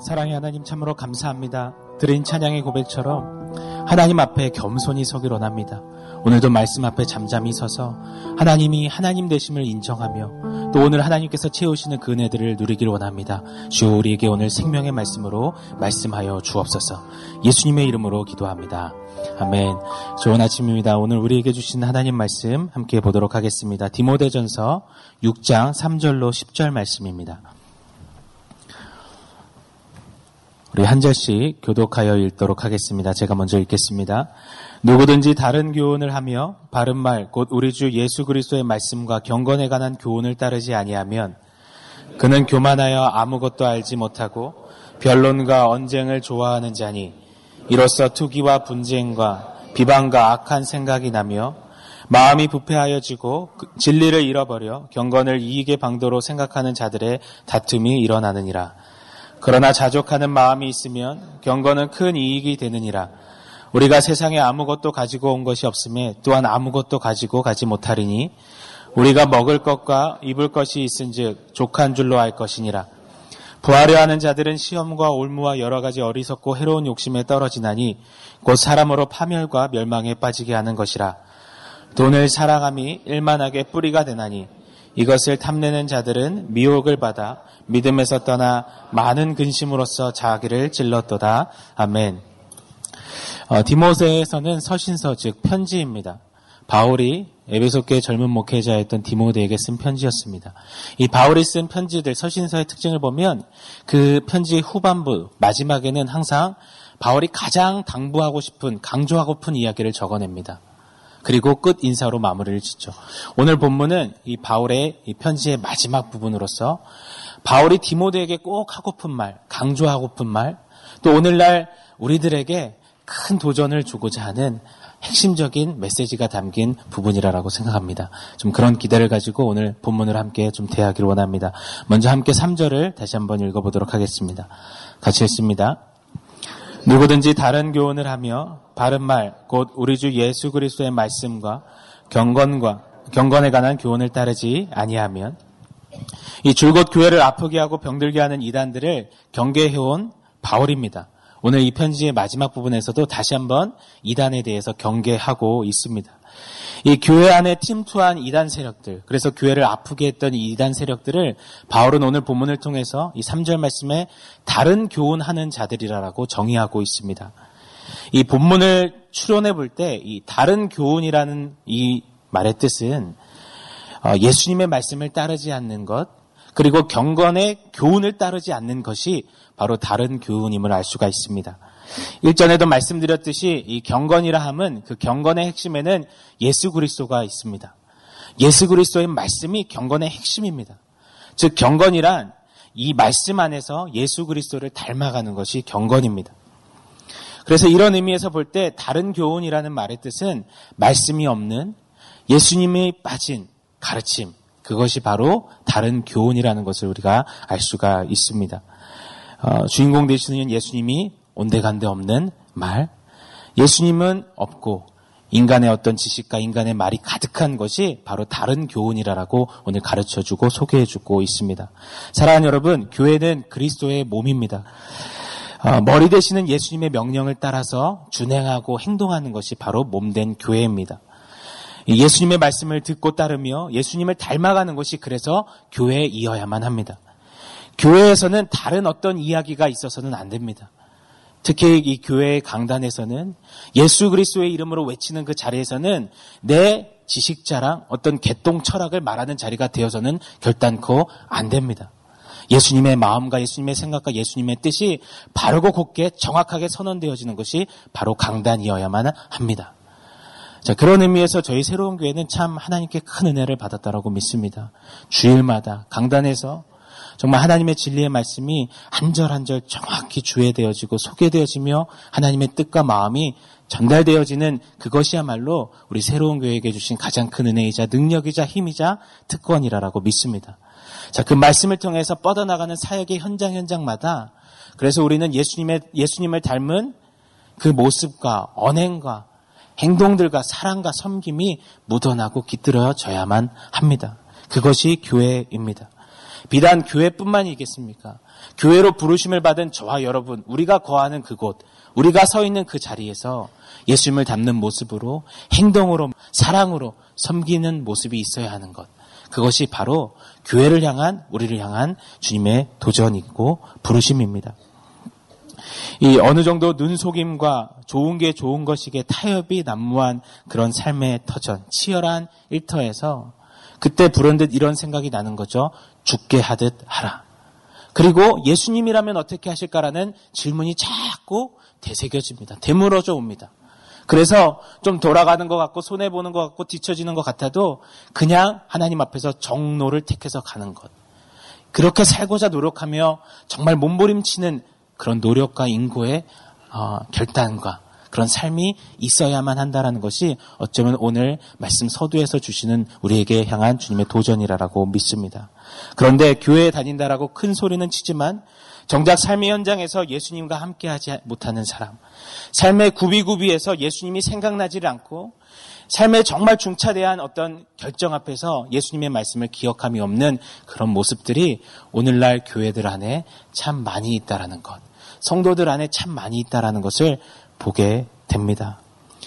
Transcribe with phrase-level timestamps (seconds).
[0.00, 1.74] 사랑의 하나님 참으로 감사합니다.
[1.98, 5.82] 드린 찬양의 고백처럼 하나님 앞에 겸손히 서기로 원합니다.
[6.24, 7.96] 오늘도 말씀 앞에 잠잠히 서서
[8.38, 13.42] 하나님이 하나님 되심을 인정하며 또 오늘 하나님께서 채우시는 그 은혜들을 누리길 원합니다.
[13.70, 17.02] 주 우리에게 오늘 생명의 말씀으로 말씀하여 주옵소서.
[17.44, 18.94] 예수님의 이름으로 기도합니다.
[19.40, 19.76] 아멘.
[20.22, 20.98] 좋은 아침입니다.
[20.98, 23.88] 오늘 우리에게 주신 하나님 말씀 함께 보도록 하겠습니다.
[23.88, 24.82] 디모데전서
[25.24, 27.40] 6장 3절로 10절 말씀입니다.
[30.74, 33.14] 우리 한 절씩 교독하여 읽도록 하겠습니다.
[33.14, 34.28] 제가 먼저 읽겠습니다.
[34.82, 40.34] 누구든지 다른 교훈을 하며 바른 말, 곧 우리 주 예수 그리스도의 말씀과 경건에 관한 교훈을
[40.34, 41.36] 따르지 아니하면
[42.18, 44.68] 그는 교만하여 아무것도 알지 못하고
[45.00, 47.14] 변론과 언쟁을 좋아하는 자니
[47.70, 51.56] 이로써 투기와 분쟁과 비방과 악한 생각이 나며
[52.08, 58.74] 마음이 부패하여지고 진리를 잃어버려 경건을 이익의 방도로 생각하는 자들의 다툼이 일어나느니라.
[59.40, 63.08] 그러나 자족하는 마음이 있으면 경건은 큰 이익이 되느니라.
[63.72, 68.30] 우리가 세상에 아무것도 가지고 온 것이 없음에 또한 아무것도 가지고 가지 못하리니
[68.94, 72.86] 우리가 먹을 것과 입을 것이 있은즉 족한 줄로 알 것이니라.
[73.62, 77.98] 부하려 하는 자들은 시험과 올무와 여러 가지 어리석고 해로운 욕심에 떨어지나니
[78.42, 81.16] 곧 사람으로 파멸과 멸망에 빠지게 하는 것이라.
[81.96, 84.46] 돈을 사랑함이 일만하게 뿌리가 되나니
[84.94, 91.50] 이것을 탐내는 자들은 미혹을 받아 믿음에서 떠나 많은 근심으로써 자기를 찔렀도다.
[91.76, 92.20] 아멘.
[93.48, 96.20] 어, 디모세에서는 서신서 즉 편지입니다.
[96.66, 100.52] 바울이 에베소교의 젊은 목회자였던 디모데에게 쓴 편지였습니다.
[100.98, 103.42] 이 바울이 쓴 편지들 서신서의 특징을 보면
[103.86, 106.54] 그 편지 후반부 마지막에는 항상
[106.98, 110.60] 바울이 가장 당부하고 싶은 강조하고픈 이야기를 적어냅니다.
[111.28, 112.90] 그리고 끝 인사로 마무리를 짓죠.
[113.36, 116.78] 오늘 본문은 이 바울의 이 편지의 마지막 부분으로서
[117.44, 120.56] 바울이 디모데에게 꼭 하고픈 말, 강조하고픈 말,
[121.02, 121.68] 또 오늘날
[121.98, 124.60] 우리들에게 큰 도전을 주고자 하는
[125.02, 128.08] 핵심적인 메시지가 담긴 부분이라고 생각합니다.
[128.38, 131.52] 좀 그런 기대를 가지고 오늘 본문을 함께 좀 대하기를 원합니다.
[131.88, 134.48] 먼저 함께 3절을 다시 한번 읽어보도록 하겠습니다.
[135.02, 135.88] 같이 읽습니다.
[136.88, 141.62] 누구든지 다른 교훈을 하며 바른 말, 곧 우리 주 예수 그리스도의 말씀과
[142.08, 142.82] 경건과
[143.12, 145.36] 경건에 관한 교훈을 따르지 아니하면
[146.44, 151.08] 이 줄곧 교회를 아프게 하고 병들게 하는 이단들을 경계해온 바울입니다.
[151.42, 156.10] 오늘 이 편지의 마지막 부분에서도 다시 한번 이단에 대해서 경계하고 있습니다.
[156.84, 161.36] 이 교회 안에 침투한 이단 세력들, 그래서 교회를 아프게 했던 이 이단 세력들을
[161.68, 164.06] 바울은 오늘 본문을 통해서 이 3절 말씀에
[164.44, 167.32] 다른 교훈하는 자들이라고 정의하고 있습니다.
[168.12, 173.14] 이 본문을 추론해 볼 때 이 다른 교훈이라는 이 말의 뜻은
[174.04, 176.08] 어, 예수님의 말씀을 따르지 않는 것,
[176.58, 181.56] 그리고 경건의 교훈을 따르지 않는 것이 바로 다른 교훈임을 알 수가 있습니다.
[182.22, 186.04] 일전에도 말씀드렸듯이 이 경건이라 함은 그 경건의 핵심에는
[186.40, 187.76] 예수 그리스도가 있습니다.
[188.40, 190.80] 예수 그리스도의 말씀이 경건의 핵심입니다.
[191.36, 192.32] 즉 경건이란
[192.74, 196.32] 이 말씀 안에서 예수 그리스도를 닮아가는 것이 경건입니다.
[197.44, 200.42] 그래서 이런 의미에서 볼 때 다른 교훈이라는 말의 뜻은
[200.74, 201.76] 말씀이 없는
[202.28, 203.46] 예수님이 빠진
[203.78, 204.32] 가르침,
[204.68, 208.60] 그것이 바로 다른 교훈이라는 것을 우리가 알 수가 있습니다.
[209.40, 212.90] 어, 주인공 되시는 예수님이 온데간데 없는 말,
[213.56, 214.84] 예수님은 없고
[215.30, 221.22] 인간의 어떤 지식과 인간의 말이 가득한 것이 바로 다른 교훈이라고 오늘 가르쳐 주고 소개해 주고
[221.22, 221.70] 있습니다.
[222.12, 224.64] 사랑하는 여러분, 교회는 그리스도의 몸입니다.
[225.64, 231.00] 어, 머리 되시는 예수님의 명령을 따라서 준행하고 행동하는 것이 바로 몸된 교회입니다.
[231.96, 236.98] 예수님의 말씀을 듣고 따르며 예수님을 닮아가는 것이 그래서 교회이어야만 합니다.
[237.78, 240.70] 교회에서는 다른 어떤 이야기가 있어서는 안 됩니다.
[241.42, 243.34] 특히 이 교회의 강단에서는
[243.76, 246.10] 예수 그리스도의 이름으로 외치는 그 자리에서는
[246.42, 251.90] 내 지식 자랑 어떤 개똥 철학을 말하는 자리가 되어서는 결단코 안 됩니다.
[252.50, 255.00] 예수님의 마음과 예수님의 생각과 예수님의 뜻이
[255.32, 259.74] 바르고 곱게 정확하게 선언되어지는 것이 바로 강단이어야만 합니다.
[260.62, 264.72] 자, 그런 의미에서 저희 새로운 교회는 참 하나님께 큰 은혜를 받았다라고 믿습니다.
[265.08, 266.64] 주일마다 강단에서
[267.16, 273.34] 정말 하나님의 진리의 말씀이 한 절 한 절 정확히 주의되어지고 소개되어지며 하나님의 뜻과 마음이
[273.68, 280.58] 전달되어지는 그것이야말로 우리 새로운 교회에게 주신 가장 큰 은혜이자 능력이자 힘이자 특권이라고 믿습니다.
[281.10, 284.32] 자, 그 말씀을 통해서 뻗어나가는 사역의 현장 현장마다
[284.76, 286.94] 그래서 우리는 예수님의, 예수님을 닮은
[287.58, 289.26] 그 모습과 언행과
[289.78, 294.18] 행동들과 사랑과 섬김이 묻어나고 깃들어져야만 합니다.
[294.48, 295.90] 그것이 교회입니다.
[296.48, 298.18] 비단 교회뿐만이겠습니까?
[298.56, 301.58] 교회로 부르심을 받은 저와 여러분, 우리가 거하는 그곳,
[301.94, 303.48] 우리가 서 있는 그 자리에서
[303.88, 308.88] 예수님을 닮는 모습으로 행동으로 사랑으로 섬기는 모습이 있어야 하는 것.
[309.30, 310.14] 그것이 바로
[310.46, 314.54] 교회를 향한 우리를 향한 주님의 도전이고 부르심입니다.
[316.00, 323.32] 이 어느 정도 눈속임과 좋은 게 좋은 것이게 타협이 난무한 그런 삶의 터전, 치열한 일터에서
[323.80, 325.70] 그때 불현듯 이런 생각이 나는 거죠.
[326.04, 327.22] 죽게 하듯 하라.
[327.92, 332.56] 그리고 예수님이라면 어떻게 하실까라는 질문이 자꾸 되새겨집니다.
[332.60, 333.50] 되물어져 옵니다.
[334.06, 337.82] 그래서 좀 돌아가는 것 같고 손해보는 것 같고 뒤처지는 것 같아도
[338.14, 340.90] 그냥 하나님 앞에서 정로를 택해서 가는 것.
[341.72, 343.18] 그렇게 살고자 노력하며
[343.48, 344.62] 정말 몸부림치는
[344.98, 346.24] 그런 노력과 인고의
[346.70, 347.80] 어, 결단과
[348.10, 355.50] 그런 삶이 있어야만 한다라는 것이 어쩌면 오늘 말씀 서두에서 주시는 우리에게 향한 주님의 도전이라고 믿습니다.
[355.96, 358.42] 그런데 교회에 다닌다라고 큰 소리는 치지만
[358.86, 361.98] 정작 삶의 현장에서 예수님과 함께하지 못하는 사람,
[362.52, 365.34] 삶의 구비구비에서 예수님이 생각나지를 않고
[365.88, 371.60] 삶의 정말 중차대한 어떤 결정 앞에서 예수님의 말씀을 기억함이 없는 그런 모습들이
[371.92, 374.80] 오늘날 교회들 안에 참 많이 있다라는 것,
[375.20, 377.18] 성도들 안에 참 많이 있다라는 것을
[377.58, 378.80] 보게 됩니다.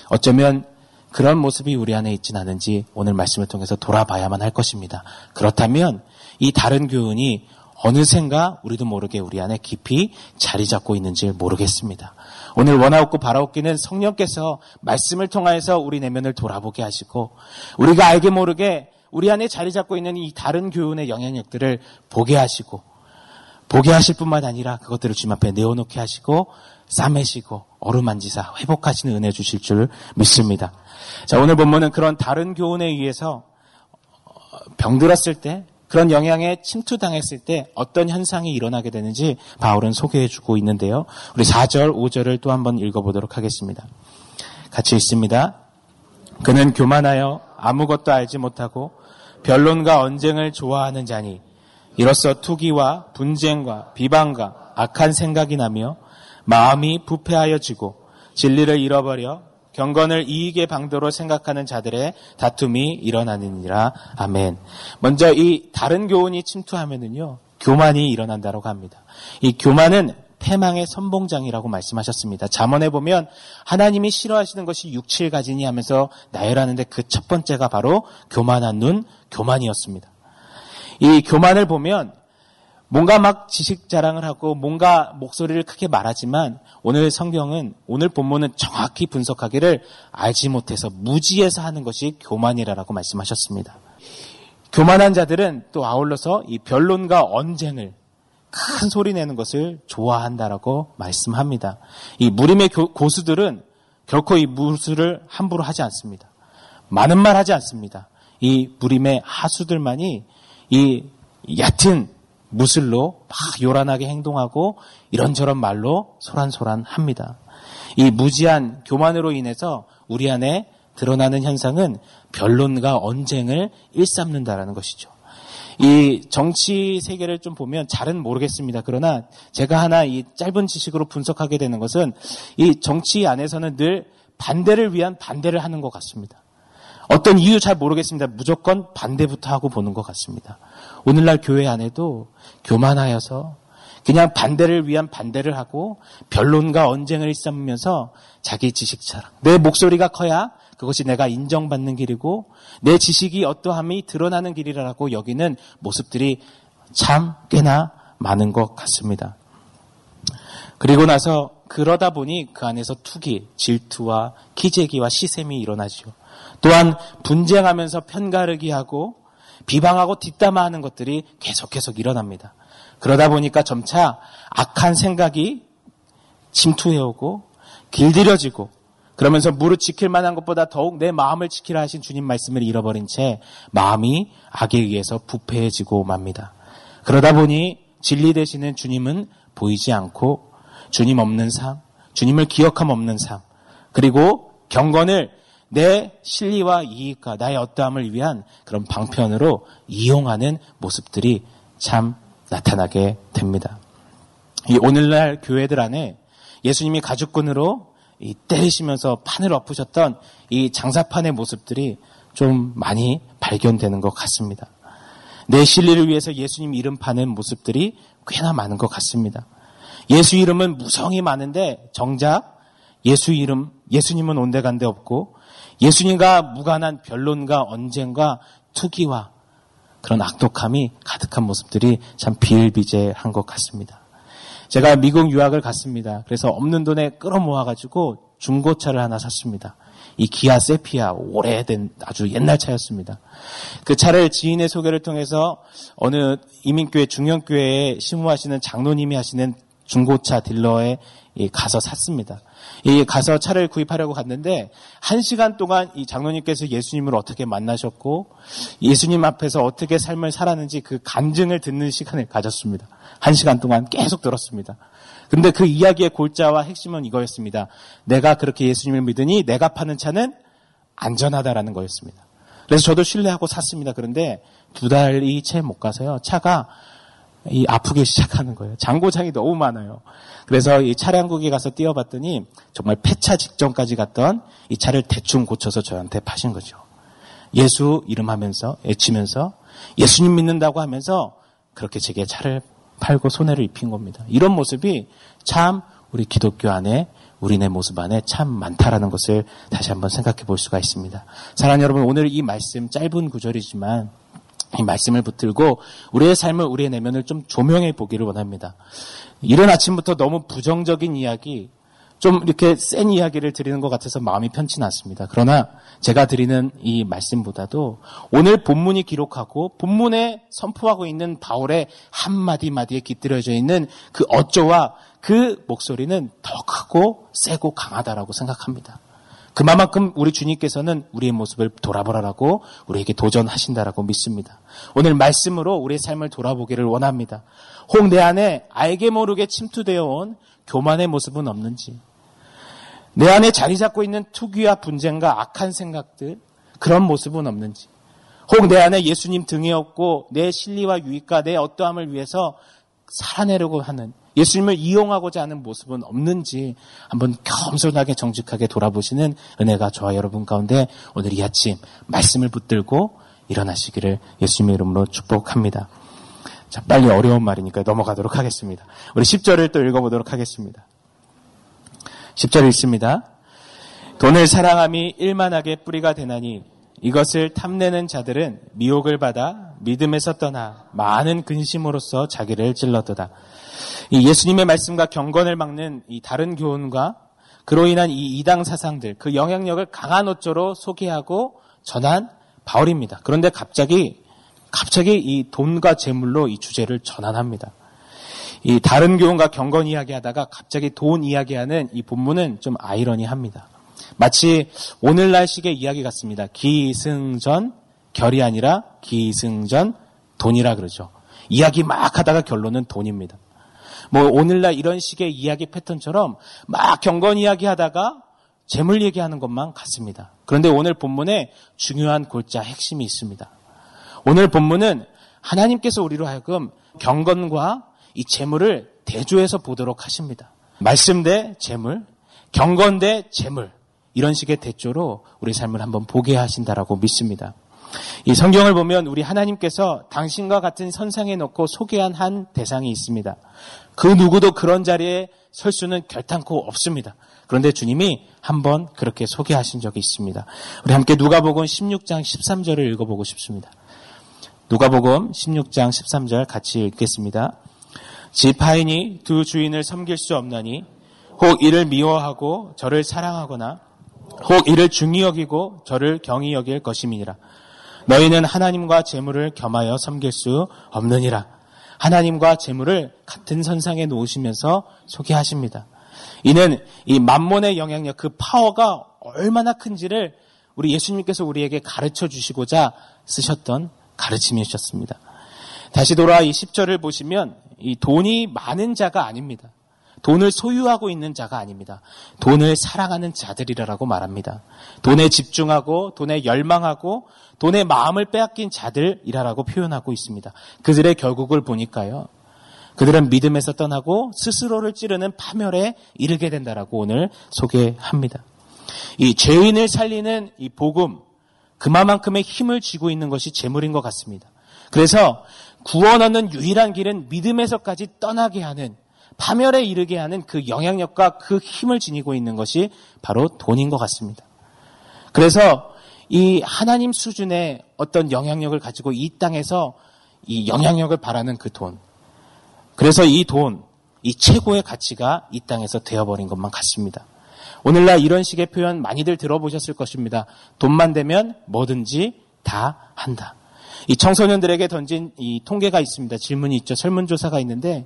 [0.10, 0.66] 어쩌면
[1.12, 5.04] 그런 모습이 우리 안에 있진 않은지 오늘 말씀을 통해서 돌아봐야만 할 것입니다.
[5.34, 6.02] 그렇다면
[6.40, 7.48] 이 다른 교훈이
[7.84, 12.14] 어느샌가 우리도 모르게 우리 안에 깊이 자리 잡고 있는지 모르겠습니다.
[12.56, 17.32] 오늘 원하옵고 바라옵기는 성령께서 말씀을 통하여서 우리 내면을 돌아보게 하시고
[17.78, 21.80] 우리가 알게 모르게 우리 안에 자리 잡고 있는 이 다른 교훈의 영향력들을
[22.10, 22.84] 보게 하시고
[23.72, 26.48] 보게 하실 뿐만 아니라 그것들을 주님 앞에 내어놓게 하시고
[26.90, 30.74] 싸매시고 어루만지사 회복하시는 은혜 주실 줄 믿습니다.
[31.26, 33.44] 자, 오늘 본문은 그런 다른 교훈에 의해서
[34.76, 41.06] 병들었을 때 그런 영향에 침투당했을 때 어떤 현상이 일어나게 되는지 바울은 소개해 주고 있는데요.
[41.38, 43.88] 우리 4절, 5절을 또 한번 읽어보도록 하겠습니다.
[44.70, 45.62] 같이 읽습니다.
[46.44, 48.92] 그는 교만하여 아무것도 알지 못하고
[49.44, 51.40] 변론과 언쟁을 좋아하는 자니
[52.02, 55.98] 이로써 투기와 분쟁과 비방과 악한 생각이 나며
[56.46, 57.96] 마음이 부패하여지고
[58.34, 59.44] 진리를 잃어버려
[59.74, 63.94] 경건을 이익의 방도로 생각하는 자들의 다툼이 일어나느니라.
[64.18, 64.58] 아멘.
[65.00, 69.04] 먼저 이 다른 교훈이 침투하면은요, 교만이 일어난다고 합니다.
[69.42, 72.48] 이 교만은 패망의 선봉장이라고 말씀하셨습니다.
[72.48, 73.28] 잠언에 보면
[73.66, 80.11] 하나님이 싫어하시는 것이 육칠 가지니 하면서 나열하는데 그 첫 번째가 바로 교만한 눈, 교만이었습니다.
[81.02, 82.14] 이 교만을 보면
[82.88, 89.82] 뭔가 막 지식 자랑을 하고 뭔가 목소리를 크게 말하지만 오늘 성경은 오늘 본문은 정확히 분석하기를
[90.12, 93.80] 알지 못해서 무지해서 하는 것이 교만이라고 말씀하셨습니다.
[94.72, 97.94] 교만한 자들은 또 아울러서 이 변론과 언쟁을
[98.52, 101.78] 큰 소리 내는 것을 좋아한다라고 말씀합니다.
[102.20, 103.64] 이 무림의 고수들은
[104.06, 106.30] 결코 이 무술을 함부로 하지 않습니다.
[106.90, 108.10] 많은 말 하지 않습니다.
[108.42, 110.26] 이 무림의 하수들만이
[110.72, 111.04] 이
[111.58, 112.10] 얕은
[112.50, 114.78] 무술로 막 요란하게 행동하고
[115.12, 117.38] 이런저런 말로 소란소란합니다.
[117.98, 121.98] 이 무지한 교만으로 인해서 우리 안에 드러나는 현상은
[122.32, 125.10] 변론과 언쟁을 일삼는다라는 것이죠.
[125.80, 128.82] 이 정치 세계를 좀 보면 잘은 모르겠습니다.
[128.82, 132.14] 그러나 제가 하나 이 짧은 지식으로 분석하게 되는 것은
[132.58, 134.06] 이 정치 안에서는 늘
[134.38, 136.41] 반대를 위한 반대를 하는 것 같습니다.
[137.12, 138.28] 어떤 이유 잘 모르겠습니다.
[138.28, 140.58] 무조건 반대부터 하고 보는 것 같습니다.
[141.04, 142.28] 오늘날 교회 안에도
[142.64, 143.58] 교만하여서
[144.06, 146.00] 그냥 반대를 위한 반대를 하고
[146.30, 149.30] 변론과 언쟁을 일삼으면서 자기 지식 자랑.
[149.42, 152.46] 내 목소리가 커야 그것이 내가 인정받는 길이고
[152.82, 156.40] 내 지식이 어떠함이 드러나는 길이라고 여기는 모습들이
[156.94, 159.36] 참 꽤나 많은 것 같습니다.
[160.78, 166.12] 그리고 나서 그러다 보니 그 안에서 투기, 질투와 기재기와 시샘이 일어나죠.
[166.62, 169.16] 또한 분쟁하면서 편가르기 하고
[169.66, 172.54] 비방하고 뒷담화하는 것들이 계속 계속 일어납니다.
[173.00, 174.20] 그러다 보니까 점차
[174.52, 175.64] 악한 생각이
[176.52, 177.44] 침투해오고
[177.90, 178.70] 길들여지고
[179.16, 183.40] 그러면서 무릇 지킬 만한 것보다 더욱 내 마음을 지키라 하신 주님 말씀을 잃어버린 채
[183.72, 186.54] 마음이 악에 의해서 부패해지고 맙니다.
[187.04, 190.54] 그러다 보니 진리 되시는 주님은 보이지 않고
[190.90, 191.82] 주님 없는 삶,
[192.14, 193.42] 주님을 기억함 없는 삶,
[193.92, 195.30] 그리고 경건을
[195.74, 201.44] 내 실리와 이익과 나의 어떠함을 위한 그런 방편으로 이용하는 모습들이
[201.78, 202.16] 참
[202.50, 203.80] 나타나게 됩니다.
[204.70, 206.18] 이 오늘날 교회들 안에
[206.66, 207.88] 예수님이 가죽꾼으로
[208.20, 211.98] 이 때리시면서 판을 엎으셨던 이 장사판의 모습들이
[212.34, 214.68] 좀 많이 발견되는 것 같습니다.
[215.48, 217.96] 내 실리를 위해서 예수님 이름 파는 모습들이
[218.28, 219.48] 꽤나 많은 것 같습니다.
[220.10, 222.60] 예수 이름은 무성이 많은데 정작
[223.06, 225.36] 예수 이름, 예수님은 온데간데 없고
[225.82, 228.40] 예수님과 무관한 변론과 언쟁과
[228.74, 229.32] 투기와
[230.02, 234.02] 그런 악독함이 가득한 모습들이 참 비일비재한 것 같습니다.
[234.68, 236.24] 제가 미국 유학을 갔습니다.
[236.26, 239.76] 그래서 없는 돈에 끌어모아가지고 중고차를 하나 샀습니다.
[240.18, 243.20] 이 기아 세피아 오래된 아주 옛날 차였습니다.
[243.84, 245.58] 그 차를 지인의 소개를 통해서
[245.96, 249.54] 어느 이민교회 중형교회에 심무하시는 장로님이 하시는
[249.86, 250.98] 중고차 딜러에
[251.52, 252.42] 가서 샀습니다.
[252.84, 258.28] 이 가서 차를 구입하려고 갔는데 한 시간 동안 이 장로님께서 예수님을 어떻게 만나셨고
[258.82, 262.88] 예수님 앞에서 어떻게 삶을 살았는지 그 간증을 듣는 시간을 가졌습니다.
[263.20, 264.78] 한 시간 동안 계속 들었습니다.
[265.30, 267.68] 근데 그 이야기의 골자와 핵심은 이거였습니다.
[268.04, 270.34] 내가 그렇게 예수님을 믿으니 내가 파는 차는
[270.96, 272.22] 안전하다라는 거였습니다.
[272.68, 273.92] 그래서 저도 신뢰하고 샀습니다.
[273.92, 274.42] 그런데
[274.74, 276.20] 두 달이 채 못 가서요.
[276.24, 276.68] 차가
[277.50, 278.76] 이 아프기 시작하는 거예요.
[278.78, 280.02] 장고장이 너무 많아요.
[280.46, 286.54] 그래서 이 차량국에 가서 띄워봤더니 정말 폐차 직전까지 갔던 이 차를 대충 고쳐서 저한테 파신
[286.54, 286.78] 거죠.
[287.54, 289.54] 예수 이름 하면서 애치면서
[289.98, 291.36] 예수님 믿는다고 하면서
[291.74, 292.62] 그렇게 제게 차를
[293.00, 294.24] 팔고 손해를 입힌 겁니다.
[294.28, 295.08] 이런 모습이
[295.44, 295.82] 참
[296.12, 297.08] 우리 기독교 안에
[297.40, 301.26] 우리네 모습 안에 참 많다라는 것을 다시 한번 생각해 볼 수가 있습니다.
[301.56, 304.12] 사랑하는 여러분, 오늘 이 말씀 짧은 구절이지만
[304.80, 305.80] 이 말씀을 붙들고
[306.12, 308.76] 우리의 삶을 우리의 내면을 좀 조명해 보기를 원합니다.
[309.42, 311.70] 이른 아침부터 너무 부정적인 이야기,
[312.22, 315.28] 좀 이렇게 센 이야기를 드리는 것 같아서 마음이 편치 않습니다.
[315.30, 315.70] 그러나
[316.02, 317.98] 제가 드리는 이 말씀보다도
[318.32, 326.30] 오늘 본문이 기록하고 본문에 선포하고 있는 바울의 한마디 마디에 깃들여져 있는 그 어조와 그 목소리는
[326.44, 329.00] 더 크고 세고 강하다라고 생각합니다.
[329.54, 334.60] 그만큼 우리 주님께서는 우리의 모습을 돌아보라라고 우리에게 도전하신다라고 믿습니다.
[334.96, 337.44] 오늘 말씀으로 우리의 삶을 돌아보기를 원합니다.
[337.94, 342.00] 혹 내 안에 알게 모르게 침투되어 온 교만의 모습은 없는지,
[343.14, 346.40] 내 안에 자리 잡고 있는 투기와 분쟁과 악한 생각들,
[346.80, 347.88] 그런 모습은 없는지,
[348.54, 352.58] 혹 내 안에 예수님 등에 업고 내 실리와 유익과 내 어떠함을 위해서
[353.08, 356.76] 살아내려고 하는 예수님을 이용하고자 하는 모습은 없는지
[357.10, 363.20] 한번 겸손하게 정직하게 돌아보시는 은혜가 저와 여러분 가운데 오늘 이 아침 말씀을 붙들고
[363.50, 365.90] 일어나시기를 예수님의 이름으로 축복합니다.
[366.70, 368.86] 자, 빨리 어려운 말이니까 넘어가도록 하겠습니다.
[369.16, 370.86] 우리 10절을 또 읽어보도록 하겠습니다.
[372.36, 373.26] 10절 읽습니다.
[374.20, 376.64] 돈을 사랑함이 일만하게 뿌리가 되나니
[377.02, 383.30] 이것을 탐내는 자들은 미혹을 받아 믿음에서 떠나 많은 근심으로써 자기를 찔러도다.
[384.12, 387.16] 이 예수님의 말씀과 경건을 막는 이 다른 교훈과
[387.64, 392.30] 그로 인한 이 이당 사상들, 그 영향력을 강한 어조로 소개하고 전한
[392.66, 393.22] 바울입니다.
[393.24, 394.22] 그런데 갑자기
[394.70, 397.72] 갑자기 이 돈과 재물로 이 주제를 전환합니다.
[398.64, 403.68] 이 다른 교훈과 경건 이야기 하다가 갑자기 돈 이야기하는 이 본문은 좀 아이러니합니다.
[404.18, 404.70] 마치
[405.02, 406.48] 오늘날식의 이야기 같습니다.
[406.48, 407.74] 기승전
[408.14, 409.96] 결이 아니라 기승전
[410.38, 411.12] 돈이라 그러죠.
[411.50, 413.38] 이야기 막 하다가 결론은 돈입니다.
[414.12, 416.36] 뭐 오늘날 이런 식의 이야기 패턴처럼
[416.68, 418.22] 막 경건 이야기 하다가
[418.68, 420.32] 재물 얘기하는 것만 같습니다.
[420.46, 423.50] 그런데 오늘 본문에 중요한 골자 핵심이 있습니다.
[424.26, 425.06] 오늘 본문은
[425.42, 430.52] 하나님께서 우리로 하여금 경건과 이 재물을 대조해서 보도록 하십니다.
[430.80, 432.06] 말씀 대 재물,
[432.52, 433.72] 경건 대 재물
[434.14, 437.54] 이런 식의 대조로 우리 삶을 한번 보게 하신다라고 믿습니다.
[438.26, 443.36] 이 성경을 보면 우리 하나님께서 당신과 같은 선상에 놓고 소개한 한 대상이 있습니다.
[443.96, 447.16] 그 누구도 그런 자리에 설 수는 결탄코 없습니다.
[447.48, 450.46] 그런데 주님이 한번 그렇게 소개하신 적이 있습니다.
[450.86, 453.70] 우리 함께 누가복음 16장 13절을 읽어보고 싶습니다.
[454.70, 457.58] 누가복음 16장 13절 같이 읽겠습니다.
[458.32, 460.86] 지파인이 두 주인을 섬길 수 없나니
[461.42, 463.82] 혹 이를 미워하고 저를 사랑하거나
[464.50, 467.36] 혹 이를 중히 여기고 저를 경히 여길 것임이니라.
[468.12, 471.48] 너희는 하나님과 재물을 겸하여 섬길 수 없느니라.
[471.98, 475.88] 하나님과 재물을 같은 선상에 놓으시면서 소개하십니다.
[476.44, 480.34] 이는 이 만몬의 영향력, 그 파워가 얼마나 큰지를
[480.76, 482.92] 우리 예수님께서 우리에게 가르쳐 주시고자
[483.26, 485.18] 쓰셨던 가르침이셨습니다.
[485.94, 489.72] 다시 돌아 이 10절을 보시면 이 돈이 많은 자가 아닙니다.
[490.22, 492.02] 돈을 소유하고 있는 자가 아닙니다.
[492.40, 494.62] 돈을 사랑하는 자들이라고 말합니다.
[495.02, 497.28] 돈에 집중하고 돈에 열망하고
[497.60, 500.52] 돈의 마음을 빼앗긴 자들이라고 표현하고 있습니다.
[500.84, 502.28] 그들의 결국을 보니까요.
[502.96, 508.44] 그들은 믿음에서 떠나고 스스로를 찌르는 파멸에 이르게 된다라고 오늘 소개합니다.
[509.18, 511.20] 이 죄인을 살리는 이 복음
[511.78, 514.50] 그만큼의 힘을 쥐고 있는 것이 재물인 것 같습니다.
[514.92, 515.44] 그래서
[515.84, 518.96] 구원 얻는 유일한 길은 믿음에서까지 떠나게 하는
[519.38, 522.90] 파멸에 이르게 하는 그 영향력과 그 힘을 지니고 있는 것이
[523.22, 524.44] 바로 돈인 것 같습니다.
[525.32, 525.92] 그래서
[526.30, 529.96] 이 하나님 수준의 어떤 영향력을 가지고 이 땅에서
[530.46, 532.00] 이 영향력을 바라는 그 돈.
[532.96, 533.84] 그래서 이 돈,
[534.24, 537.26] 이 최고의 가치가 이 땅에서 되어버린 것만 같습니다.
[537.84, 540.46] 오늘날 이런 식의 표현 많이들 들어보셨을 것입니다.
[540.78, 543.56] 돈만 되면 뭐든지 다 한다.
[544.08, 546.38] 이 청소년들에게 던진 이 통계가 있습니다.
[546.38, 546.96] 질문이 있죠.
[546.96, 548.06] 설문조사가 있는데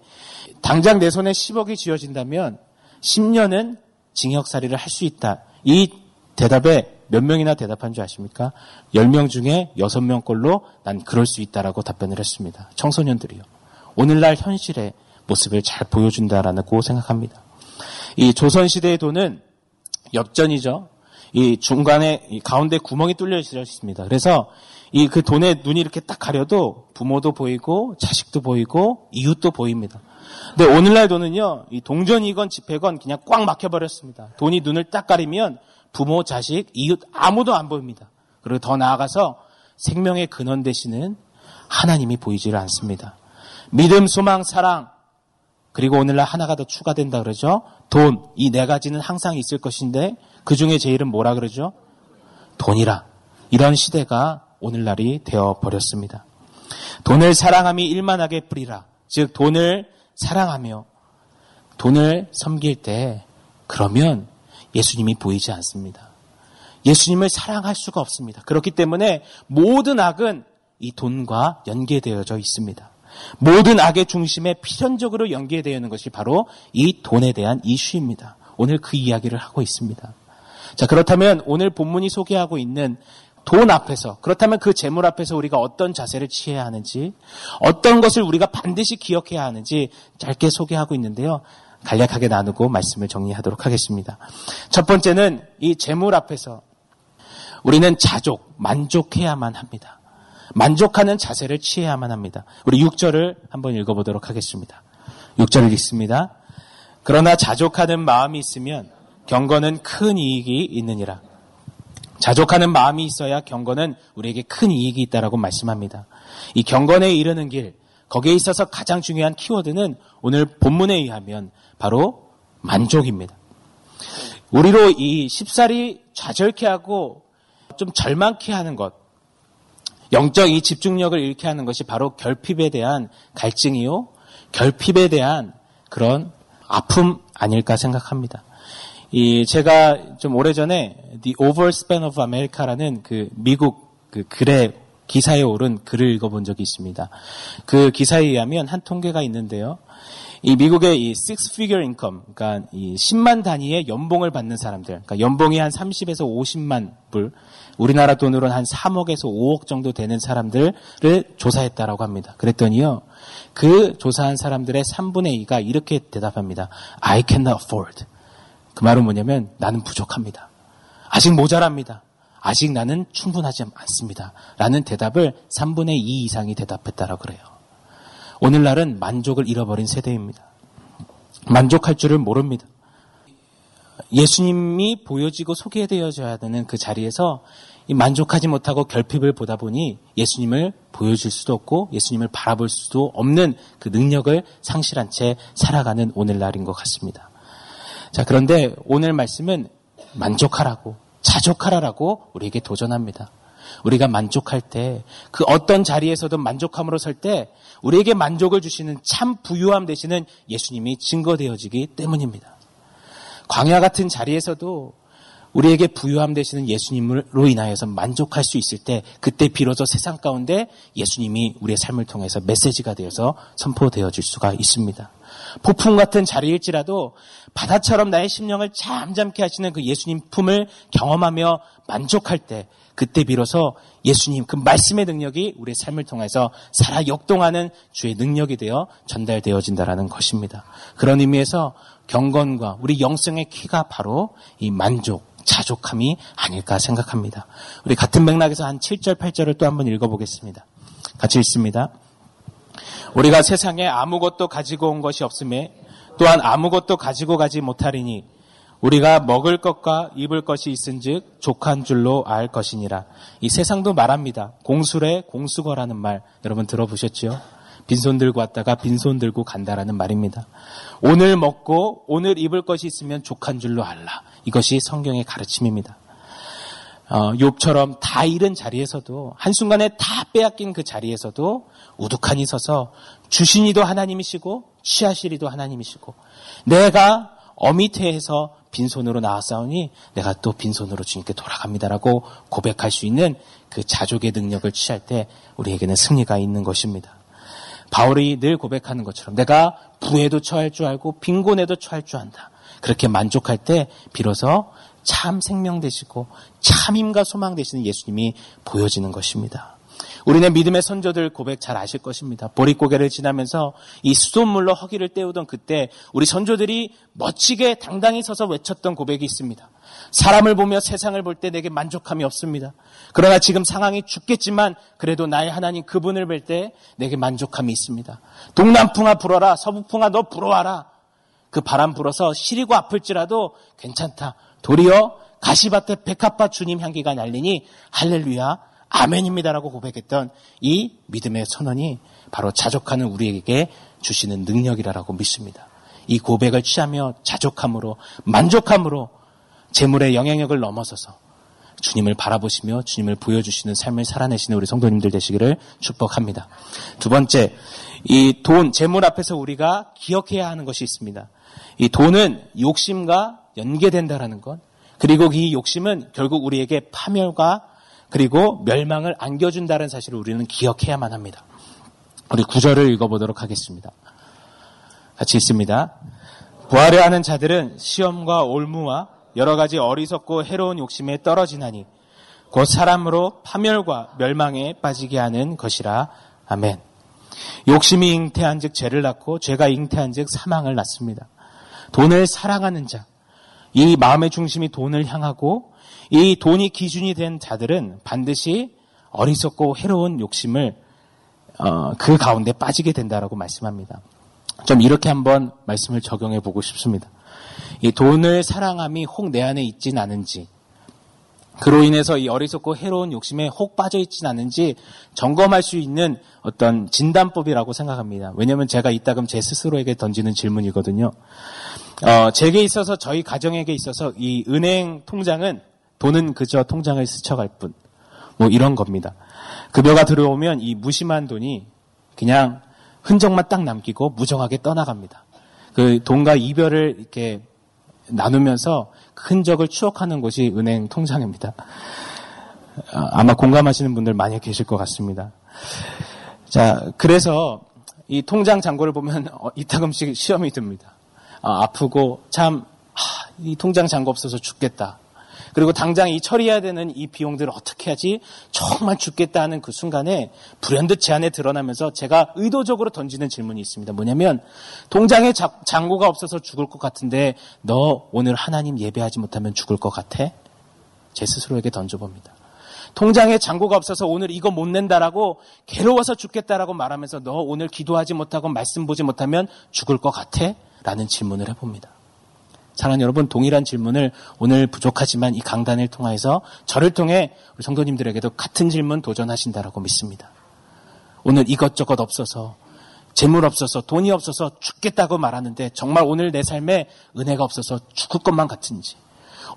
[0.62, 2.58] 당장 내 손에 10억이 쥐어진다면
[3.02, 3.78] 10년은
[4.14, 5.44] 징역살이를 할 수 있다.
[5.64, 5.92] 이
[6.36, 8.52] 대답에 몇 명이나 대답한 줄 아십니까?
[8.94, 12.70] 10명 중에 6명꼴로 난 그럴 수 있다라고 답변을 했습니다.
[12.76, 13.42] 청소년들이요.
[13.96, 14.94] 오늘날 현실의
[15.28, 17.44] 모습을 잘 보여준다라고 생각합니다.
[18.18, 19.42] 이 조선시대의 돈은
[20.14, 20.90] 엽전이죠.
[21.34, 24.04] 이 중간에 이 가운데 구멍이 뚫려 있습니다.
[24.04, 24.50] 그래서
[24.92, 30.00] 이 그 돈에 눈이 이렇게 딱 가려도 부모도 보이고 자식도 보이고 이웃도 보입니다.
[30.56, 34.30] 근데 오늘날 돈은요, 이 동전이건 지폐건 그냥 꽉 막혀버렸습니다.
[34.38, 35.60] 돈이 눈을 딱 가리면
[35.92, 38.10] 부모, 자식, 이웃 아무도 안 보입니다.
[38.42, 39.38] 그리고 더 나아가서
[39.78, 41.16] 생명의 근원 되시는
[41.68, 43.18] 하나님이 보이지를 않습니다.
[43.72, 44.90] 믿음, 소망, 사랑,
[45.72, 47.64] 그리고 오늘날 하나가 더 추가된다 그러죠.
[47.90, 50.16] 돈, 이 네 가지는 항상 있을 것인데
[50.46, 51.74] 그 중에 제일은 뭐라 그러죠?
[52.58, 53.06] 돈이라.
[53.52, 56.26] 이런 시대가 오늘날이 되어 버렸습니다.
[57.04, 58.86] 돈을 사랑함이 일만하게 뿌리라.
[59.08, 60.86] 즉 돈을 사랑하며
[61.78, 63.26] 돈을 섬길 때
[63.68, 64.28] 그러면
[64.74, 66.12] 예수님이 보이지 않습니다.
[66.86, 68.42] 예수님을 사랑할 수가 없습니다.
[68.44, 70.46] 그렇기 때문에 모든 악은
[70.80, 72.90] 이 돈과 연계되어져 있습니다.
[73.40, 78.38] 모든 악의 중심에 필연적으로 연계되어 있는 것이 바로 이 돈에 대한 이슈입니다.
[78.58, 80.14] 오늘 그 이야기를 하고 있습니다.
[80.76, 82.98] 자, 그렇다면 오늘 본문이 소개하고 있는
[83.46, 87.14] 돈 앞에서, 그렇다면 그 재물 앞에서 우리가 어떤 자세를 취해야 하는지,
[87.62, 91.42] 어떤 것을 우리가 반드시 기억해야 하는지 짧게 소개하고 있는데요.
[91.86, 94.18] 간략하게 나누고 말씀을 정리하도록 하겠습니다.
[94.70, 96.64] 첫 번째는 이 재물 앞에서
[97.64, 100.00] 우리는 자족, 만족해야만 합니다.
[100.54, 102.46] 만족하는 자세를 취해야만 합니다.
[102.66, 104.84] 우리 6절을 한번 읽어보도록 하겠습니다.
[105.38, 106.34] 6절을 읽습니다.
[107.04, 108.90] 그러나 자족하는 마음이 있으면
[109.28, 111.22] 경건은 큰 이익이 있느니라.
[112.20, 116.08] 자족하는 마음이 있어야 경건은 우리에게 큰 이익이 있다라고 말씀합니다.
[116.54, 117.76] 이 경건에 이르는 길,
[118.10, 122.30] 거기에 있어서 가장 중요한 키워드는 오늘 본문에 의하면 바로
[122.62, 123.36] 만족입니다.
[124.52, 127.24] 우리로 이 쉽사리 좌절케 하고
[127.78, 128.94] 좀 절망케 하는 것,
[130.14, 134.08] 영적 이 집중력을 잃게 하는 것이 바로 결핍에 대한 갈증이요,
[134.54, 135.54] 결핍에 대한
[135.90, 136.32] 그런
[136.68, 138.45] 아픔 아닐까 생각합니다.
[139.18, 144.74] 이 제가 좀 오래전에 The Overspan of America라는 그 미국 그 글의
[145.08, 147.10] 기사에 오른 글을 읽어본 적이 있습니다.
[147.66, 149.78] 그 기사에 의하면 한 통계가 있는데요.
[150.42, 155.60] 이 미국의 이 six figure income, 그러니까 이 10만 단위의 연봉을 받는 사람들, 그러니까 연봉이
[155.60, 157.32] 한 30에서 50만 불,
[157.78, 160.74] 우리나라 돈으로는 한 3억에서 5억 정도 되는 사람들을
[161.38, 162.36] 조사했다라고 합니다.
[162.38, 163.04] 그랬더니요,
[163.54, 166.68] 그 조사한 사람들의 3분의 2가 이렇게 대답합니다.
[167.00, 168.06] I cannot afford.
[168.76, 170.50] 그 말은 뭐냐면 나는 부족합니다.
[171.10, 172.04] 아직 모자랍니다.
[172.42, 174.34] 아직 나는 충분하지 않습니다.
[174.58, 177.40] 라는 대답을 3분의 2 이상이 대답했다라고 그래요.
[178.42, 180.44] 오늘날은 만족을 잃어버린 세대입니다.
[181.48, 182.68] 만족할 줄을 모릅니다.
[184.12, 187.44] 예수님이 보여지고 소개되어져야 되는 그 자리에서
[187.90, 194.44] 만족하지 못하고 결핍을 보다 보니 예수님을 보여줄 수도 없고 예수님을 바라볼 수도 없는 그 능력을
[194.62, 197.30] 상실한 채 살아가는 오늘날인 것 같습니다.
[198.16, 199.68] 자, 그런데 오늘 말씀은
[200.14, 203.30] 만족하라고, 자족하라라고 우리에게 도전합니다.
[203.84, 207.50] 우리가 만족할 때, 그 어떤 자리에서도 만족함으로 설 때,
[207.82, 212.56] 우리에게 만족을 주시는 참 부유함 되시는 예수님이 증거되어지기 때문입니다.
[213.50, 214.94] 광야 같은 자리에서도
[215.56, 221.78] 우리에게 부유함 되시는 예수님으로 인하여서 만족할 수 있을 때 그때 비로소 세상 가운데 예수님이 우리의
[221.78, 225.10] 삶을 통해서 메시지가 되어서 선포되어질 수가 있습니다.
[225.64, 227.14] 폭풍 같은 자리일지라도
[227.54, 234.56] 바다처럼 나의 심령을 잠잠케 하시는 그 예수님 품을 경험하며 만족할 때 그때 비로소 예수님 그
[234.58, 240.66] 말씀의 능력이 우리의 삶을 통해서 살아 역동하는 주의 능력이 되어 전달되어진다라는 것입니다.
[240.98, 241.74] 그런 의미에서
[242.08, 247.48] 경건과 우리 영성의 키가 바로 이 만족, 자족함이 아닐까 생각합니다.
[247.86, 250.66] 우리 같은 맥락에서 한 7절, 8절을 또 한번 읽어보겠습니다.
[251.18, 251.90] 같이 읽습니다.
[253.14, 255.74] 우리가 세상에 아무것도 가지고 온 것이 없음에
[256.18, 258.26] 또한 아무것도 가지고 가지 못하리니
[258.82, 263.06] 우리가 먹을 것과 입을 것이 있은즉 족한 줄로 알 것이니라.
[263.42, 264.54] 이 세상도 말합니다.
[264.64, 267.40] 공수래 공수거라는 말 여러분 들어보셨죠?
[267.88, 270.48] 빈손 들고 왔다가 빈손 들고 간다라는 말입니다.
[271.02, 274.24] 오늘 먹고 오늘 입을 것이 있으면 족한 줄로 알라.
[274.46, 275.98] 이것이 성경의 가르침입니다.
[277.08, 281.68] 어, 욥처럼 다 잃은 자리에서도 한순간에 다 빼앗긴 그 자리에서도
[281.98, 282.92] 우두칸이 서서
[283.30, 286.16] 주신이도 하나님이시고 취하시리도 하나님이시고
[286.66, 293.36] 내가 어미태에서 빈손으로 나왔사오니 내가 또 빈손으로 주님께 돌아갑니다라고 고백할 수 있는
[293.70, 297.16] 그 자족의 능력을 취할 때 우리에게는 승리가 있는 것입니다.
[297.92, 302.52] 바울이 늘 고백하는 것처럼 내가 부에도 처할 줄 알고 빈곤에도 처할 줄 안다.
[302.82, 304.66] 그렇게 만족할 때 비로소
[305.04, 306.28] 참 생명 되시고
[306.60, 308.34] 참 힘과 소망 되시는 예수님이
[308.66, 309.75] 보여지는 것입니다.
[310.26, 312.48] 우리는 믿음의 선조들 고백 잘 아실 것입니다.
[312.50, 319.70] 보릿고개를 지나면서 이 수돗물로 허기를 때우던 그때 우리 선조들이 멋지게 당당히 서서 외쳤던 고백이 있습니다.
[320.12, 322.74] 사람을 보며 세상을 볼 때 내게 만족함이 없습니다.
[323.14, 328.20] 그러나 지금 상황이 죽겠지만 그래도 나의 하나님 그분을 볼때 내게 만족함이 있습니다.
[328.56, 330.90] 동남풍아 불어라 서북풍아 너 불어와라.
[331.50, 334.36] 그 바람 불어서 시리고 아플지라도 괜찮다.
[334.62, 338.58] 도리어 가시밭에 백합밭 주님 향기가 날리니 할렐루야
[338.90, 340.30] 아멘입니다라고 고백했던
[340.62, 342.00] 이 믿음의 선언이
[342.32, 343.70] 바로 자족하는 우리에게
[344.02, 345.68] 주시는 능력이라고 믿습니다.
[346.08, 349.10] 이 고백을 취하며 자족함으로 만족함으로
[349.72, 351.18] 재물의 영향력을 넘어서서
[351.82, 356.48] 주님을 바라보시며 주님을 보여주시는 삶을 살아내시는 우리 성도님들 되시기를 축복합니다.
[357.00, 357.56] 두 번째,
[358.06, 361.28] 이 돈, 재물 앞에서 우리가 기억해야 하는 것이 있습니다.
[361.80, 364.60] 이 돈은 욕심과 연계된다라는 것.
[364.98, 367.64] 그리고 이 욕심은 결국 우리에게 파멸과
[368.10, 371.44] 그리고 멸망을 안겨준다는 사실을 우리는 기억해야만 합니다.
[372.32, 373.92] 우리 구절을 읽어보도록 하겠습니다.
[375.18, 375.94] 같이 있습니다.
[376.70, 381.86] 부하려 하는 자들은 시험과 올무와 여러 가지 어리석고 해로운 욕심에 떨어지나니
[382.52, 386.10] 곧 사람으로 파멸과 멸망에 빠지게 하는 것이라.
[386.48, 386.80] 아멘.
[387.68, 391.28] 욕심이 잉태한 즉 죄를 낳고 죄가 잉태한 즉 사망을 낳습니다.
[391.92, 393.06] 돈을 사랑하는 자,
[393.74, 395.74] 이 마음의 중심이 돈을 향하고
[396.10, 398.76] 이 돈이 기준이 된 자들은 반드시
[399.12, 400.76] 어리석고 해로운 욕심을
[401.58, 404.02] 어, 그 가운데 빠지게 된다라고 말씀합니다.
[404.66, 407.10] 좀 이렇게 한번 말씀을 적용해 보고 싶습니다.
[407.82, 410.48] 이 돈을 사랑함이 혹 내 안에 있진 않은지,
[411.60, 414.76] 그로 인해서 이 어리석고 해로운 욕심에 혹 빠져 있진 않은지
[415.14, 418.34] 점검할 수 있는 어떤 진단법이라고 생각합니다.
[418.36, 421.14] 왜냐하면 제가 이따금 제 스스로에게 던지는 질문이거든요.
[422.04, 425.62] 어, 제게 있어서 저희 가정에게 있어서 이 은행 통장은
[426.00, 427.74] 돈은 그저 통장을 스쳐갈 뿐.
[428.38, 429.14] 뭐 이런 겁니다.
[429.72, 431.68] 급여가 들어오면 이 무심한 돈이
[432.18, 432.62] 그냥
[433.02, 435.24] 흔적만 딱 남기고 무정하게 떠나갑니다.
[435.74, 437.42] 그 돈과 이별을 이렇게
[438.08, 441.54] 나누면서 흔적을 추억하는 곳이 은행 통장입니다.
[442.94, 445.32] 아, 아마 공감하시는 분들 많이 계실 것 같습니다.
[446.50, 447.62] 자, 그래서
[448.08, 450.94] 이 통장 잔고를 보면 어, 이따금씩 시험이 듭니다.
[451.42, 453.00] 아, 프고 참, 아,
[453.40, 455.00] 이 통장 잔고 없어서 죽겠다.
[455.56, 458.20] 그리고 당장 이 처리해야 되는 이 비용들을 어떻게 하지?
[458.52, 463.94] 정말 죽겠다 하는 그 순간에 불현듯 제 안에 드러나면서 제가 의도적으로 던지는 질문이 있습니다.
[463.94, 464.42] 뭐냐면
[464.90, 465.32] 통장에
[465.66, 470.32] 잔고가 없어서 죽을 것 같은데 너 오늘 하나님 예배하지 못하면 죽을 것 같아?
[471.14, 472.34] 제 스스로에게 던져봅니다.
[472.94, 478.86] 통장에 잔고가 없어서 오늘 이거 못 낸다라고 괴로워서 죽겠다라고 말하면서 너 오늘 기도하지 못하고 말씀
[478.86, 480.54] 보지 못하면 죽을 것 같아?
[480.84, 481.95] 라는 질문을 해봅니다.
[482.76, 489.02] 사랑하는 여러분, 동일한 질문을 오늘 부족하지만 이 강단을 통해서 저를 통해 우리 성도님들에게도 같은 질문
[489.02, 490.32] 도전하신다라고 믿습니다.
[491.24, 492.56] 오늘 이것저것 없어서
[493.14, 498.98] 재물 없어서 돈이 없어서 죽겠다고 말하는데 정말 오늘 내 삶에 은혜가 없어서 죽을 것만 같은지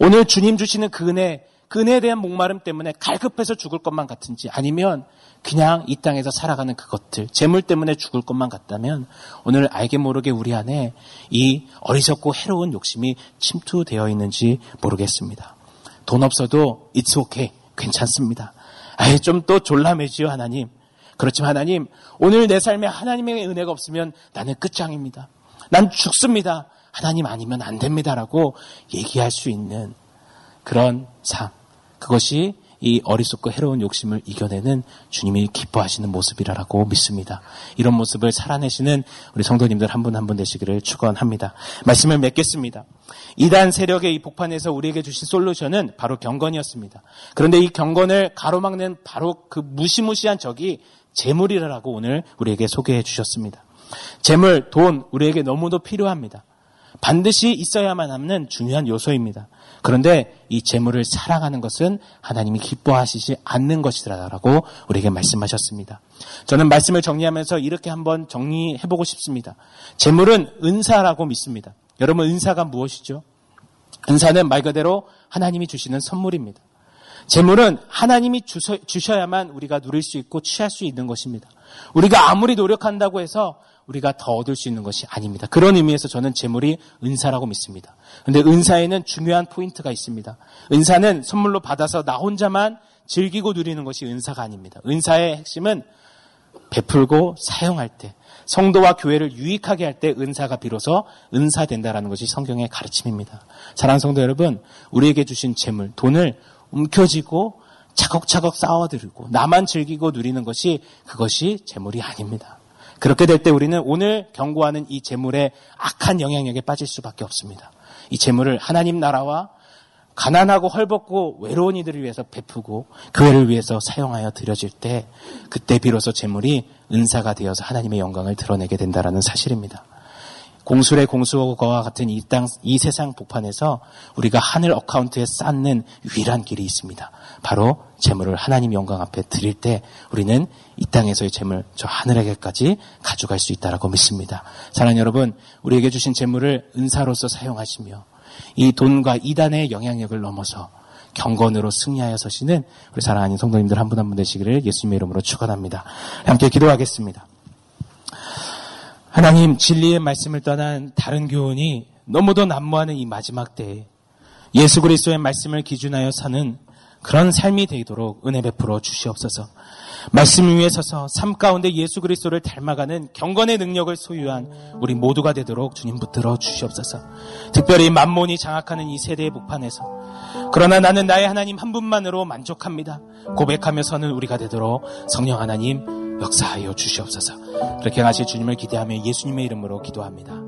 [0.00, 5.04] 오늘 주님 주시는 그 은혜 그 은혜에 대한 목마름 때문에 갈급해서 죽을 것만 같은지 아니면
[5.42, 9.06] 그냥 이 땅에서 살아가는 그것들, 재물 때문에 죽을 것만 같다면
[9.44, 10.94] 오늘 알게 모르게 우리 안에
[11.30, 15.56] 이 어리석고 해로운 욕심이 침투되어 있는지 모르겠습니다.
[16.06, 17.52] 돈 없어도 it's okay.
[17.76, 18.52] 괜찮습니다.
[18.96, 20.68] 아예 좀 또 졸라매지요, 하나님.
[21.16, 21.86] 그렇지만 하나님,
[22.18, 25.28] 오늘 내 삶에 하나님의 은혜가 없으면 나는 끝장입니다.
[25.70, 26.66] 난 죽습니다.
[26.92, 28.56] 하나님 아니면 안 됩니다라고
[28.94, 29.94] 얘기할 수 있는
[30.64, 31.57] 그런 삶.
[31.98, 37.40] 그것이 이 어리석고 해로운 욕심을 이겨내는 주님이 기뻐하시는 모습이라고 믿습니다.
[37.76, 39.02] 이런 모습을 살아내시는
[39.34, 41.54] 우리 성도님들 한분 한 분 되시기를 축원합니다.
[41.86, 42.84] 말씀을 맺겠습니다.
[43.36, 47.02] 이단 세력의 이 복판에서 우리에게 주신 솔루션은 바로 경건이었습니다.
[47.34, 50.80] 그런데 이 경건을 가로막는 바로 그 무시무시한 적이
[51.14, 53.64] 재물이라고 오늘 우리에게 소개해 주셨습니다.
[54.22, 56.44] 재물, 돈 우리에게 너무도 필요합니다.
[57.00, 59.48] 반드시 있어야만 하는 중요한 요소입니다.
[59.82, 66.00] 그런데 이 재물을 사랑하는 것은 하나님이 기뻐하시지 않는 것이라고 우리에게 말씀하셨습니다.
[66.46, 69.56] 저는 말씀을 정리하면서 이렇게 한번 정리해보고 싶습니다.
[69.96, 71.74] 재물은 은사라고 믿습니다.
[72.00, 73.22] 여러분 은사가 무엇이죠?
[74.08, 76.60] 은사는 말 그대로 하나님이 주시는 선물입니다.
[77.26, 78.42] 재물은 하나님이
[78.86, 81.48] 주셔야만 우리가 누릴 수 있고 취할 수 있는 것입니다.
[81.92, 83.58] 우리가 아무리 노력한다고 해서
[83.88, 85.46] 우리가 더 얻을 수 있는 것이 아닙니다.
[85.46, 87.96] 그런 의미에서 저는 재물이 은사라고 믿습니다.
[88.24, 90.36] 그런데 은사에는 중요한 포인트가 있습니다.
[90.72, 94.80] 은사는 선물로 받아서 나 혼자만 즐기고 누리는 것이 은사가 아닙니다.
[94.86, 95.82] 은사의 핵심은
[96.70, 103.40] 베풀고 사용할 때, 성도와 교회를 유익하게 할 때 은사가 비로소 은사된다라는 것이 성경의 가르침입니다.
[103.74, 106.38] 사랑하는 성도 여러분, 우리에게 주신 재물, 돈을
[106.70, 107.60] 움켜쥐고
[107.94, 112.57] 차곡차곡 쌓아들이고 나만 즐기고 누리는 것이 그것이 재물이 아닙니다.
[112.98, 117.70] 그렇게 될 때 우리는 오늘 경고하는 이 재물의 악한 영향력에 빠질 수밖에 없습니다.
[118.10, 119.50] 이 재물을 하나님 나라와
[120.14, 125.06] 가난하고 헐벗고 외로운 이들을 위해서 베푸고 교회를 위해서 사용하여 드려질 때
[125.48, 129.84] 그때 비로소 재물이 은사가 되어서 하나님의 영광을 드러내게 된다라는 사실입니다.
[130.64, 133.80] 공술의 공수와 같은 이 땅, 이 세상 복판에서
[134.16, 137.10] 우리가 하늘 어카운트에 쌓는 유일한 길이 있습니다.
[137.42, 140.46] 바로 재물을 하나님 영광 앞에 드릴 때 우리는
[140.76, 144.44] 이 땅에서의 재물 저 하늘에게까지 가져갈 수 있다라고 믿습니다.
[144.72, 148.04] 사랑하는 여러분, 우리에게 주신 재물을 은사로서 사용하시며
[148.56, 150.70] 이 돈과 이단의 영향력을 넘어서
[151.14, 155.84] 경건으로 승리하여 서시는 우리 사랑하는 성도님들 한 분 한분 되시기를 예수님의 이름으로 축원합니다.
[156.24, 157.26] 함께 기도하겠습니다.
[159.10, 163.86] 하나님 진리의 말씀을 떠난 다른 교훈이 너무도 난무하는 이 마지막 때에
[164.54, 166.58] 예수 그리스도의 말씀을 기준하여 사는
[167.02, 169.48] 그런 삶이 되도록 은혜 베풀어 주시옵소서.
[170.12, 174.48] 말씀 위에 서서 삶 가운데 예수 그리스도를 닮아가는 경건의 능력을 소유한
[174.80, 177.00] 우리 모두가 되도록 주님 붙들어 주시옵소서.
[177.52, 179.82] 특별히 만몬이 장악하는 이 세대의 복판에서
[180.52, 183.00] 그러나 나는 나의 하나님 한 분만으로 만족합니다.
[183.36, 187.34] 고백하며 서는 우리가 되도록 성령 하나님 역사하여 주시옵소서.
[187.80, 190.47] 그렇게 하실 주님을 기대하며 예수님의 이름으로 기도합니다.